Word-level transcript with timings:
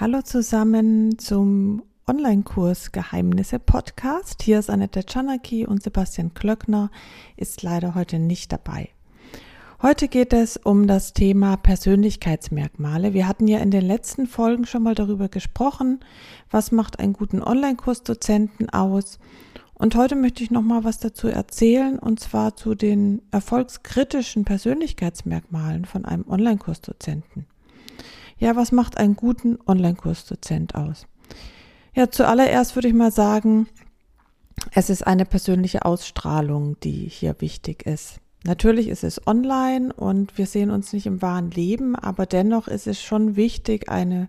Hallo 0.00 0.22
zusammen 0.22 1.20
zum 1.20 1.84
Online-Kurs 2.08 2.90
Geheimnisse 2.90 3.60
Podcast. 3.60 4.42
Hier 4.42 4.58
ist 4.58 4.68
Annette 4.68 5.06
Czanaki 5.06 5.66
und 5.66 5.84
Sebastian 5.84 6.34
Klöckner 6.34 6.90
ist 7.36 7.62
leider 7.62 7.94
heute 7.94 8.18
nicht 8.18 8.50
dabei. 8.50 8.88
Heute 9.80 10.08
geht 10.08 10.32
es 10.32 10.56
um 10.56 10.88
das 10.88 11.12
Thema 11.12 11.56
Persönlichkeitsmerkmale. 11.56 13.14
Wir 13.14 13.28
hatten 13.28 13.46
ja 13.46 13.60
in 13.60 13.70
den 13.70 13.86
letzten 13.86 14.26
Folgen 14.26 14.66
schon 14.66 14.82
mal 14.82 14.96
darüber 14.96 15.28
gesprochen, 15.28 16.00
was 16.50 16.72
macht 16.72 16.98
einen 16.98 17.12
guten 17.12 17.40
Online-Kursdozenten 17.40 18.70
aus. 18.70 19.20
Und 19.74 19.94
heute 19.94 20.16
möchte 20.16 20.42
ich 20.42 20.50
noch 20.50 20.62
mal 20.62 20.82
was 20.82 20.98
dazu 20.98 21.28
erzählen 21.28 22.00
und 22.00 22.18
zwar 22.18 22.56
zu 22.56 22.74
den 22.74 23.22
erfolgskritischen 23.30 24.44
Persönlichkeitsmerkmalen 24.44 25.84
von 25.84 26.04
einem 26.04 26.28
Online-Kursdozenten. 26.28 27.46
Ja, 28.38 28.56
was 28.56 28.72
macht 28.72 28.98
einen 28.98 29.16
guten 29.16 29.58
Online-Kursdozent 29.66 30.74
aus? 30.74 31.06
Ja, 31.94 32.10
zuallererst 32.10 32.74
würde 32.74 32.88
ich 32.88 32.94
mal 32.94 33.12
sagen, 33.12 33.68
es 34.72 34.90
ist 34.90 35.06
eine 35.06 35.24
persönliche 35.24 35.84
Ausstrahlung, 35.84 36.78
die 36.80 37.08
hier 37.08 37.36
wichtig 37.40 37.86
ist. 37.86 38.20
Natürlich 38.44 38.88
ist 38.88 39.04
es 39.04 39.26
online 39.26 39.92
und 39.92 40.36
wir 40.36 40.46
sehen 40.46 40.70
uns 40.70 40.92
nicht 40.92 41.06
im 41.06 41.22
wahren 41.22 41.50
Leben, 41.50 41.96
aber 41.96 42.26
dennoch 42.26 42.68
ist 42.68 42.86
es 42.86 43.02
schon 43.02 43.36
wichtig, 43.36 43.88
eine, 43.88 44.28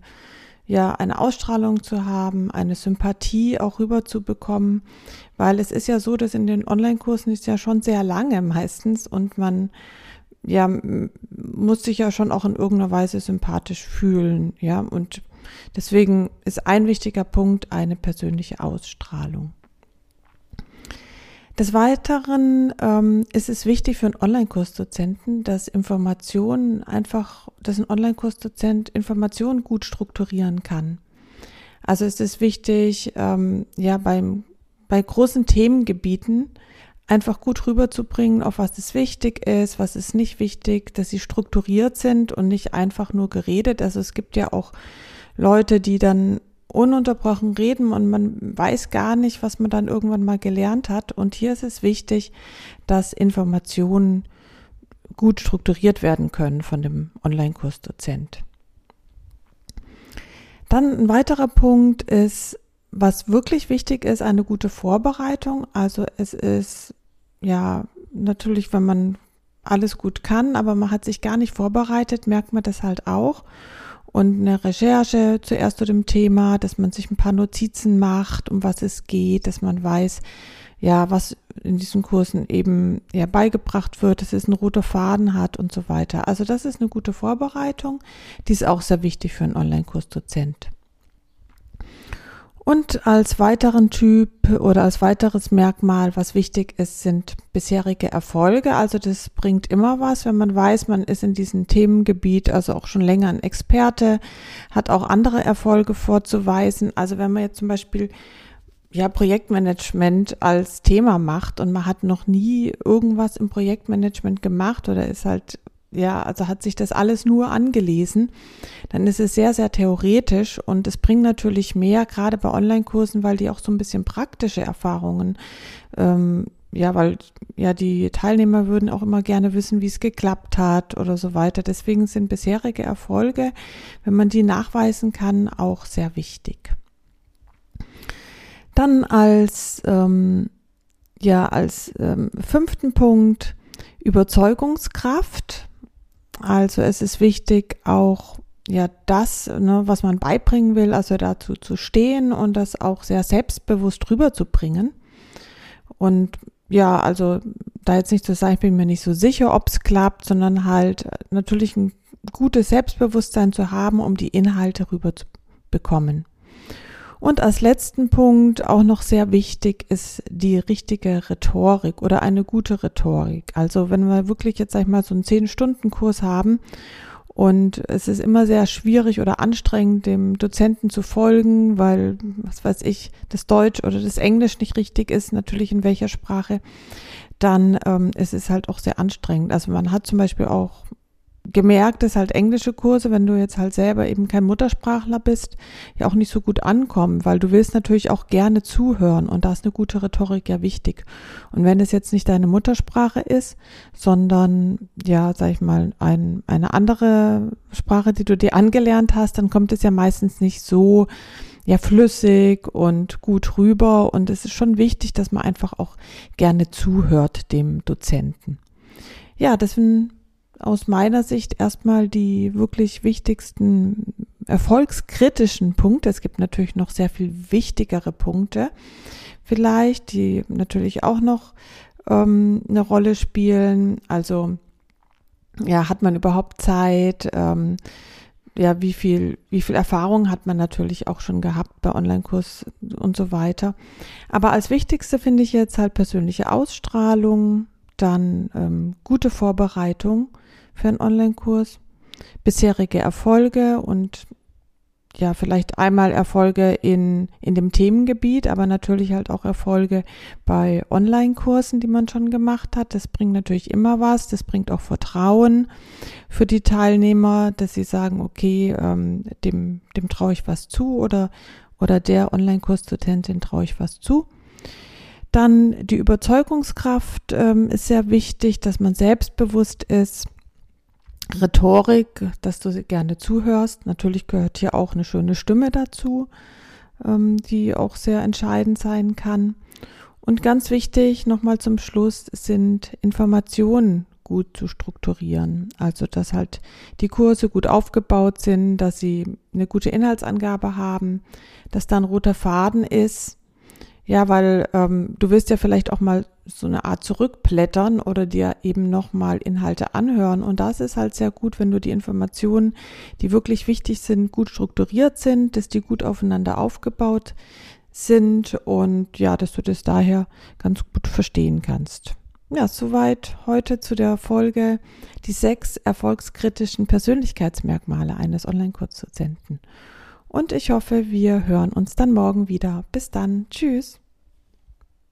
ja, 0.65 0.93
eine 0.93 1.19
Ausstrahlung 1.19 1.83
zu 1.83 2.05
haben, 2.05 2.49
eine 2.49 2.75
Sympathie 2.75 3.59
auch 3.59 3.79
rüberzubekommen, 3.79 4.83
weil 5.35 5.59
es 5.59 5.71
ist 5.71 5.87
ja 5.87 5.99
so, 5.99 6.15
dass 6.15 6.33
in 6.33 6.47
den 6.47 6.65
Online-Kursen 6.65 7.33
ist 7.33 7.45
ja 7.45 7.57
schon 7.57 7.81
sehr 7.81 8.03
lange 8.03 8.41
meistens 8.41 9.05
und 9.05 9.37
man 9.37 9.69
ja, 10.45 10.69
muss 11.29 11.83
sich 11.83 11.97
ja 11.97 12.11
schon 12.11 12.31
auch 12.31 12.45
in 12.45 12.55
irgendeiner 12.55 12.91
Weise 12.91 13.19
sympathisch 13.19 13.85
fühlen, 13.85 14.53
ja, 14.59 14.79
und 14.79 15.21
deswegen 15.75 16.29
ist 16.45 16.67
ein 16.67 16.87
wichtiger 16.87 17.23
Punkt 17.23 17.71
eine 17.71 17.95
persönliche 17.95 18.59
Ausstrahlung. 18.59 19.53
Des 21.57 21.71
Weiteren 21.73 22.73
ähm, 22.81 23.25
ist 23.31 23.47
es 23.47 23.65
wichtig 23.65 23.97
für 23.97 24.07
einen 24.07 24.15
Online-Kursdozenten, 24.19 25.45
dass 25.45 25.69
Informationen 25.69 26.83
einfach, 26.83 27.47
dass 27.63 27.79
ein 27.79 27.89
Online-Kursdozent 27.89 28.89
Informationen 28.89 29.63
gut 29.63 29.85
strukturieren 29.85 30.63
kann. 30.63 30.97
Also 31.81 32.03
ist 32.03 32.19
es 32.19 32.41
wichtig, 32.41 33.13
ähm, 33.15 33.67
ja, 33.77 33.97
beim, 33.97 34.43
bei 34.89 35.01
großen 35.01 35.45
Themengebieten 35.45 36.49
einfach 37.07 37.39
gut 37.39 37.67
rüberzubringen, 37.67 38.41
auf 38.41 38.57
was 38.57 38.77
es 38.77 38.93
wichtig 38.93 39.45
ist, 39.47 39.77
was 39.77 39.95
ist 39.95 40.15
nicht 40.15 40.39
wichtig, 40.39 40.93
dass 40.93 41.09
sie 41.09 41.19
strukturiert 41.19 41.97
sind 41.97 42.31
und 42.31 42.47
nicht 42.47 42.73
einfach 42.73 43.13
nur 43.13 43.29
geredet. 43.29 43.81
Also 43.81 43.99
es 43.99 44.13
gibt 44.13 44.35
ja 44.35 44.51
auch 44.51 44.71
Leute, 45.37 45.79
die 45.79 45.99
dann 45.99 46.39
ununterbrochen 46.67 47.53
reden 47.53 47.93
und 47.93 48.09
man 48.09 48.57
weiß 48.57 48.89
gar 48.89 49.15
nicht, 49.15 49.43
was 49.43 49.59
man 49.59 49.69
dann 49.69 49.87
irgendwann 49.87 50.23
mal 50.23 50.39
gelernt 50.39 50.89
hat. 50.89 51.11
Und 51.11 51.35
hier 51.35 51.53
ist 51.53 51.63
es 51.63 51.83
wichtig, 51.83 52.31
dass 52.87 53.13
Informationen 53.13 54.25
gut 55.15 55.39
strukturiert 55.39 56.03
werden 56.03 56.31
können 56.31 56.61
von 56.61 56.81
dem 56.81 57.11
Online-Kursdozent. 57.23 58.43
Dann 60.67 60.97
ein 60.99 61.09
weiterer 61.09 61.47
Punkt 61.47 62.03
ist, 62.03 62.59
was 62.95 63.27
wirklich 63.27 63.69
wichtig 63.69 64.05
ist, 64.05 64.21
eine 64.21 64.43
gute 64.43 64.69
Vorbereitung. 64.69 65.67
Also 65.73 66.05
es 66.17 66.33
ist 66.33 66.95
ja 67.41 67.83
natürlich, 68.13 68.71
wenn 68.71 68.85
man 68.85 69.17
alles 69.63 69.97
gut 69.97 70.23
kann, 70.23 70.55
aber 70.55 70.75
man 70.75 70.91
hat 70.91 71.03
sich 71.03 71.19
gar 71.19 71.35
nicht 71.35 71.53
vorbereitet, 71.53 72.25
merkt 72.25 72.53
man 72.53 72.63
das 72.63 72.83
halt 72.83 73.05
auch. 73.05 73.43
Und 74.05 74.39
eine 74.39 74.63
Recherche 74.63 75.39
zuerst 75.41 75.77
zu 75.77 75.85
dem 75.85 76.05
Thema, 76.05 76.57
dass 76.57 76.77
man 76.77 76.93
sich 76.93 77.11
ein 77.11 77.17
paar 77.17 77.33
Notizen 77.33 77.99
macht, 77.99 78.49
um 78.49 78.63
was 78.63 78.81
es 78.81 79.03
geht, 79.03 79.45
dass 79.45 79.61
man 79.61 79.83
weiß, 79.83 80.21
ja, 80.79 81.09
was 81.09 81.35
in 81.63 81.77
diesen 81.77 82.01
Kursen 82.01 82.47
eben 82.47 83.01
ja 83.11 83.25
beigebracht 83.25 84.01
wird, 84.01 84.21
dass 84.21 84.31
es 84.31 84.45
einen 84.45 84.53
roter 84.53 84.83
Faden 84.83 85.33
hat 85.33 85.57
und 85.57 85.73
so 85.73 85.89
weiter. 85.89 86.29
Also 86.29 86.45
das 86.45 86.63
ist 86.63 86.79
eine 86.79 86.87
gute 86.87 87.11
Vorbereitung, 87.11 87.99
die 88.47 88.53
ist 88.53 88.65
auch 88.65 88.81
sehr 88.81 89.03
wichtig 89.03 89.33
für 89.33 89.43
einen 89.43 89.57
Online-Kursdozent. 89.57 90.69
Und 92.65 93.05
als 93.05 93.39
weiteren 93.39 93.91
Typ 93.91 94.49
oder 94.59 94.81
als 94.81 94.99
weiteres 94.99 95.51
Merkmal, 95.51 96.15
was 96.15 96.33
wichtig 96.33 96.73
ist, 96.79 97.03
sind 97.03 97.35
bisherige 97.53 98.11
Erfolge. 98.11 98.73
Also 98.73 98.97
das 98.97 99.29
bringt 99.29 99.67
immer 99.67 99.99
was, 99.99 100.25
wenn 100.25 100.35
man 100.35 100.55
weiß, 100.55 100.87
man 100.87 101.03
ist 101.03 101.21
in 101.21 101.35
diesem 101.35 101.67
Themengebiet, 101.67 102.49
also 102.49 102.73
auch 102.73 102.87
schon 102.87 103.03
länger 103.03 103.29
ein 103.29 103.43
Experte, 103.43 104.19
hat 104.71 104.89
auch 104.89 105.07
andere 105.07 105.45
Erfolge 105.45 105.93
vorzuweisen. 105.93 106.91
Also 106.95 107.19
wenn 107.19 107.31
man 107.31 107.43
jetzt 107.43 107.59
zum 107.59 107.67
Beispiel 107.67 108.09
ja, 108.91 109.09
Projektmanagement 109.09 110.41
als 110.41 110.81
Thema 110.81 111.19
macht 111.19 111.59
und 111.59 111.71
man 111.71 111.85
hat 111.85 112.01
noch 112.01 112.25
nie 112.25 112.73
irgendwas 112.83 113.37
im 113.37 113.49
Projektmanagement 113.49 114.41
gemacht 114.41 114.89
oder 114.89 115.07
ist 115.07 115.25
halt 115.25 115.59
ja, 115.95 116.21
also 116.21 116.47
hat 116.47 116.63
sich 116.63 116.75
das 116.75 116.91
alles 116.91 117.25
nur 117.25 117.51
angelesen, 117.51 118.31
dann 118.89 119.07
ist 119.07 119.19
es 119.19 119.35
sehr, 119.35 119.53
sehr 119.53 119.71
theoretisch 119.71 120.59
und 120.59 120.87
es 120.87 120.97
bringt 120.97 121.21
natürlich 121.21 121.75
mehr, 121.75 122.05
gerade 122.05 122.37
bei 122.37 122.51
Online-Kursen, 122.51 123.23
weil 123.23 123.37
die 123.37 123.49
auch 123.49 123.59
so 123.59 123.71
ein 123.71 123.77
bisschen 123.77 124.03
praktische 124.03 124.61
Erfahrungen, 124.61 125.37
ähm, 125.97 126.45
ja, 126.71 126.93
weil 126.93 127.17
ja 127.55 127.73
die 127.73 128.09
Teilnehmer 128.09 128.67
würden 128.67 128.89
auch 128.89 129.01
immer 129.01 129.21
gerne 129.21 129.53
wissen, 129.53 129.81
wie 129.81 129.87
es 129.87 130.01
geklappt 130.01 130.57
hat 130.57 130.97
oder 130.97 131.15
so 131.15 131.33
weiter. 131.33 131.63
Deswegen 131.63 132.05
sind 132.05 132.27
bisherige 132.27 132.83
Erfolge, 132.83 133.53
wenn 134.03 134.13
man 134.13 134.27
die 134.27 134.43
nachweisen 134.43 135.13
kann, 135.13 135.47
auch 135.47 135.85
sehr 135.85 136.17
wichtig. 136.17 136.75
Dann 138.73 139.05
als 139.05 139.81
ähm, 139.85 140.49
ja 141.21 141.45
als 141.45 141.93
ähm, 141.97 142.29
fünften 142.45 142.91
Punkt 142.91 143.55
Überzeugungskraft. 144.05 145.64
Also 146.41 146.81
es 146.81 147.01
ist 147.01 147.19
wichtig, 147.19 147.77
auch 147.85 148.37
ja 148.67 148.89
das, 149.05 149.47
ne, 149.47 149.83
was 149.85 150.03
man 150.03 150.19
beibringen 150.19 150.75
will, 150.75 150.93
also 150.93 151.17
dazu 151.17 151.53
zu 151.53 151.77
stehen 151.77 152.33
und 152.33 152.53
das 152.53 152.79
auch 152.79 153.03
sehr 153.03 153.23
selbstbewusst 153.23 154.09
rüberzubringen. 154.09 154.93
Und 155.97 156.37
ja, 156.67 156.99
also 156.99 157.39
da 157.83 157.95
jetzt 157.95 158.11
nicht 158.11 158.25
zu 158.25 158.33
sagen, 158.33 158.55
ich 158.55 158.59
bin 158.59 158.75
mir 158.75 158.85
nicht 158.85 159.01
so 159.01 159.13
sicher, 159.13 159.53
ob 159.53 159.69
es 159.69 159.79
klappt, 159.81 160.25
sondern 160.25 160.65
halt 160.65 161.07
natürlich 161.29 161.77
ein 161.77 161.93
gutes 162.31 162.69
Selbstbewusstsein 162.69 163.53
zu 163.53 163.71
haben, 163.71 163.99
um 163.99 164.17
die 164.17 164.29
Inhalte 164.29 164.91
rüberzubekommen. 164.91 166.25
Und 167.25 167.41
als 167.41 167.59
letzten 167.59 168.09
Punkt 168.09 168.67
auch 168.67 168.83
noch 168.83 169.01
sehr 169.01 169.31
wichtig 169.31 169.87
ist 169.89 170.21
die 170.29 170.59
richtige 170.59 171.27
Rhetorik 171.27 172.03
oder 172.03 172.21
eine 172.21 172.43
gute 172.43 172.83
Rhetorik. 172.83 173.45
Also 173.55 173.89
wenn 173.89 174.07
wir 174.07 174.27
wirklich 174.27 174.59
jetzt 174.59 174.73
sag 174.73 174.81
ich 174.81 174.87
mal 174.87 175.01
so 175.01 175.15
einen 175.15 175.23
zehn 175.23 175.47
Stunden 175.47 175.89
Kurs 175.89 176.21
haben 176.21 176.59
und 177.25 177.81
es 177.89 178.07
ist 178.07 178.19
immer 178.19 178.45
sehr 178.45 178.67
schwierig 178.67 179.21
oder 179.21 179.39
anstrengend, 179.39 180.05
dem 180.05 180.37
Dozenten 180.37 180.91
zu 180.91 181.01
folgen, 181.01 181.79
weil, 181.79 182.19
was 182.37 182.63
weiß 182.63 182.83
ich, 182.83 183.09
das 183.29 183.47
Deutsch 183.47 183.83
oder 183.83 183.99
das 183.99 184.19
Englisch 184.19 184.59
nicht 184.59 184.77
richtig 184.77 185.09
ist, 185.09 185.33
natürlich 185.33 185.71
in 185.71 185.83
welcher 185.83 186.09
Sprache, 186.09 186.61
dann 187.39 187.79
ähm, 187.87 188.11
ist 188.15 188.35
es 188.35 188.51
halt 188.51 188.69
auch 188.69 188.77
sehr 188.77 188.99
anstrengend. 188.99 189.51
Also 189.51 189.71
man 189.71 189.91
hat 189.91 190.05
zum 190.05 190.19
Beispiel 190.19 190.45
auch 190.45 190.83
gemerkt, 191.53 192.03
dass 192.03 192.15
halt 192.15 192.31
englische 192.31 192.73
Kurse, 192.73 193.11
wenn 193.11 193.25
du 193.25 193.35
jetzt 193.35 193.57
halt 193.57 193.73
selber 193.73 194.07
eben 194.07 194.27
kein 194.27 194.43
Muttersprachler 194.43 195.19
bist, 195.19 195.57
ja 195.97 196.07
auch 196.07 196.15
nicht 196.15 196.31
so 196.31 196.41
gut 196.41 196.63
ankommen, 196.63 197.25
weil 197.25 197.39
du 197.39 197.51
willst 197.51 197.73
natürlich 197.73 198.09
auch 198.09 198.27
gerne 198.27 198.63
zuhören 198.63 199.29
und 199.29 199.45
da 199.45 199.51
ist 199.51 199.65
eine 199.65 199.71
gute 199.71 200.01
Rhetorik 200.01 200.49
ja 200.49 200.61
wichtig. 200.61 201.05
Und 201.51 201.63
wenn 201.63 201.79
es 201.79 201.91
jetzt 201.91 202.13
nicht 202.13 202.27
deine 202.29 202.47
Muttersprache 202.47 203.21
ist, 203.21 203.57
sondern 203.93 204.89
ja, 205.05 205.33
sag 205.35 205.51
ich 205.51 205.61
mal, 205.61 205.93
ein, 205.99 206.43
eine 206.47 206.73
andere 206.73 207.51
Sprache, 207.71 208.13
die 208.13 208.25
du 208.25 208.37
dir 208.37 208.53
angelernt 208.53 209.15
hast, 209.15 209.37
dann 209.37 209.49
kommt 209.49 209.71
es 209.71 209.83
ja 209.83 209.91
meistens 209.91 210.41
nicht 210.41 210.61
so 210.61 211.07
ja 211.65 211.77
flüssig 211.77 212.67
und 212.67 213.21
gut 213.21 213.57
rüber 213.57 214.13
und 214.13 214.29
es 214.29 214.45
ist 214.45 214.53
schon 214.53 214.77
wichtig, 214.77 215.13
dass 215.13 215.31
man 215.31 215.43
einfach 215.43 215.73
auch 215.79 215.97
gerne 216.37 216.69
zuhört 216.69 217.51
dem 217.51 217.83
Dozenten. 217.85 218.59
Ja, 219.37 219.57
sind 219.75 220.11
aus 220.59 220.87
meiner 220.87 221.23
Sicht 221.23 221.59
erstmal 221.59 222.07
die 222.07 222.53
wirklich 222.53 223.03
wichtigsten 223.03 224.13
erfolgskritischen 224.47 225.73
Punkte. 225.73 226.09
Es 226.09 226.21
gibt 226.21 226.39
natürlich 226.39 226.75
noch 226.75 226.89
sehr 226.89 227.09
viel 227.09 227.33
wichtigere 227.49 228.11
Punkte, 228.11 228.71
vielleicht, 229.43 230.11
die 230.11 230.43
natürlich 230.47 231.03
auch 231.03 231.19
noch 231.19 231.53
ähm, 232.07 232.61
eine 232.69 232.81
Rolle 232.81 233.15
spielen. 233.15 234.01
Also 234.07 234.57
ja, 235.63 235.89
hat 235.89 236.01
man 236.01 236.15
überhaupt 236.15 236.61
Zeit? 236.61 237.29
Ähm, 237.33 237.77
ja, 238.57 238.81
wie 238.81 238.93
viel, 238.93 239.37
wie 239.49 239.61
viel 239.61 239.75
Erfahrung 239.75 240.29
hat 240.29 240.45
man 240.45 240.55
natürlich 240.55 241.07
auch 241.07 241.19
schon 241.19 241.41
gehabt 241.41 241.81
bei 241.81 241.93
Online-Kurs 241.93 242.65
und 242.95 243.17
so 243.17 243.31
weiter. 243.31 243.75
Aber 244.29 244.51
als 244.51 244.69
wichtigste 244.69 245.19
finde 245.19 245.43
ich 245.43 245.51
jetzt 245.51 245.77
halt 245.77 245.93
persönliche 245.93 246.49
Ausstrahlung, 246.51 247.67
dann 247.97 248.49
ähm, 248.55 248.95
gute 249.03 249.29
Vorbereitung 249.29 250.29
für 250.75 250.89
einen 250.89 250.99
Online-Kurs, 251.01 251.79
bisherige 252.43 252.99
Erfolge 252.99 253.81
und 253.81 254.27
ja, 255.17 255.33
vielleicht 255.33 255.77
einmal 255.77 256.11
Erfolge 256.11 256.73
in, 256.73 257.29
in 257.41 257.55
dem 257.55 257.71
Themengebiet, 257.71 258.47
aber 258.47 258.67
natürlich 258.67 259.13
halt 259.13 259.29
auch 259.29 259.45
Erfolge 259.45 260.03
bei 260.45 260.83
Online-Kursen, 260.89 261.79
die 261.79 261.87
man 261.87 262.07
schon 262.07 262.29
gemacht 262.29 262.75
hat. 262.75 262.93
Das 262.93 263.07
bringt 263.07 263.31
natürlich 263.31 263.71
immer 263.71 263.99
was. 263.99 264.27
Das 264.27 264.43
bringt 264.43 264.71
auch 264.71 264.81
Vertrauen 264.81 265.67
für 266.29 266.45
die 266.45 266.61
Teilnehmer, 266.61 267.51
dass 267.51 267.73
sie 267.73 267.83
sagen, 267.83 268.21
okay, 268.21 268.75
ähm, 268.77 269.23
dem, 269.43 269.81
dem 269.95 270.09
traue 270.09 270.33
ich 270.33 270.47
was 270.47 270.67
zu 270.67 270.97
oder, 270.97 271.31
oder 271.79 271.99
der 271.99 272.33
Online-Kursstudentin 272.33 273.41
traue 273.41 273.63
ich 273.63 273.79
was 273.79 273.99
zu. 273.99 274.27
Dann 275.31 275.75
die 275.85 275.97
Überzeugungskraft 275.97 277.33
ähm, 277.33 277.69
ist 277.69 277.87
sehr 277.87 278.09
wichtig, 278.09 278.61
dass 278.61 278.79
man 278.79 278.95
selbstbewusst 278.95 279.83
ist 279.83 280.27
Rhetorik, 281.39 282.27
dass 282.41 282.59
du 282.59 282.83
gerne 282.83 283.17
zuhörst. 283.17 283.85
Natürlich 283.85 284.27
gehört 284.27 284.57
hier 284.57 284.73
auch 284.73 284.93
eine 284.93 285.03
schöne 285.03 285.35
Stimme 285.35 285.71
dazu, 285.71 286.29
ähm, 287.03 287.37
die 287.37 287.75
auch 287.75 287.95
sehr 287.95 288.21
entscheidend 288.21 288.77
sein 288.77 289.15
kann. 289.15 289.55
Und 290.21 290.41
ganz 290.41 290.71
wichtig, 290.71 291.27
nochmal 291.27 291.59
zum 291.59 291.77
Schluss, 291.77 292.25
sind 292.31 292.97
Informationen 293.01 294.05
gut 294.23 294.57
zu 294.57 294.67
strukturieren. 294.67 295.69
Also, 295.77 296.07
dass 296.07 296.33
halt 296.33 296.61
die 296.99 297.07
Kurse 297.07 297.47
gut 297.47 297.67
aufgebaut 297.67 298.41
sind, 298.41 298.77
dass 298.77 298.99
sie 298.99 299.37
eine 299.53 299.67
gute 299.67 299.89
Inhaltsangabe 299.89 300.75
haben, 300.75 301.21
dass 301.71 301.87
da 301.87 301.97
ein 301.97 302.03
roter 302.03 302.33
Faden 302.33 302.83
ist, 302.83 303.37
ja, 304.05 304.27
weil 304.27 304.69
ähm, 304.73 305.15
du 305.17 305.29
wirst 305.31 305.49
ja 305.49 305.57
vielleicht 305.57 305.91
auch 305.91 305.99
mal 305.99 306.25
so 306.45 306.67
eine 306.67 306.85
Art 306.85 307.03
zurückblättern 307.03 307.99
oder 307.99 308.27
dir 308.27 308.55
eben 308.61 308.89
nochmal 308.89 309.37
Inhalte 309.37 309.95
anhören. 309.95 310.43
Und 310.43 310.59
das 310.59 310.79
ist 310.79 310.95
halt 310.95 311.15
sehr 311.15 311.31
gut, 311.31 311.59
wenn 311.59 311.71
du 311.71 311.81
die 311.81 311.89
Informationen, 311.89 312.75
die 313.21 313.31
wirklich 313.31 313.67
wichtig 313.67 314.01
sind, 314.01 314.31
gut 314.31 314.49
strukturiert 314.49 315.17
sind, 315.17 315.57
dass 315.57 315.69
die 315.69 315.81
gut 315.81 316.03
aufeinander 316.03 316.59
aufgebaut 316.59 317.33
sind 317.91 318.55
und 318.65 319.17
ja, 319.17 319.37
dass 319.37 319.53
du 319.53 319.63
das 319.63 319.81
daher 319.81 320.27
ganz 320.59 320.81
gut 320.93 321.07
verstehen 321.07 321.61
kannst. 321.63 322.13
Ja, 322.51 322.67
soweit 322.67 323.37
heute 323.47 323.79
zu 323.79 323.95
der 323.95 324.17
Folge 324.17 324.79
die 325.25 325.31
sechs 325.31 325.77
erfolgskritischen 325.77 326.85
Persönlichkeitsmerkmale 326.85 328.17
eines 328.17 328.47
Online-Kurzdozenten. 328.47 329.59
Und 330.35 330.51
ich 330.51 330.69
hoffe, 330.69 331.11
wir 331.11 331.47
hören 331.47 331.71
uns 331.71 331.95
dann 331.95 332.11
morgen 332.11 332.49
wieder. 332.49 332.83
Bis 332.91 333.09
dann. 333.09 333.45
Tschüss. 333.49 334.01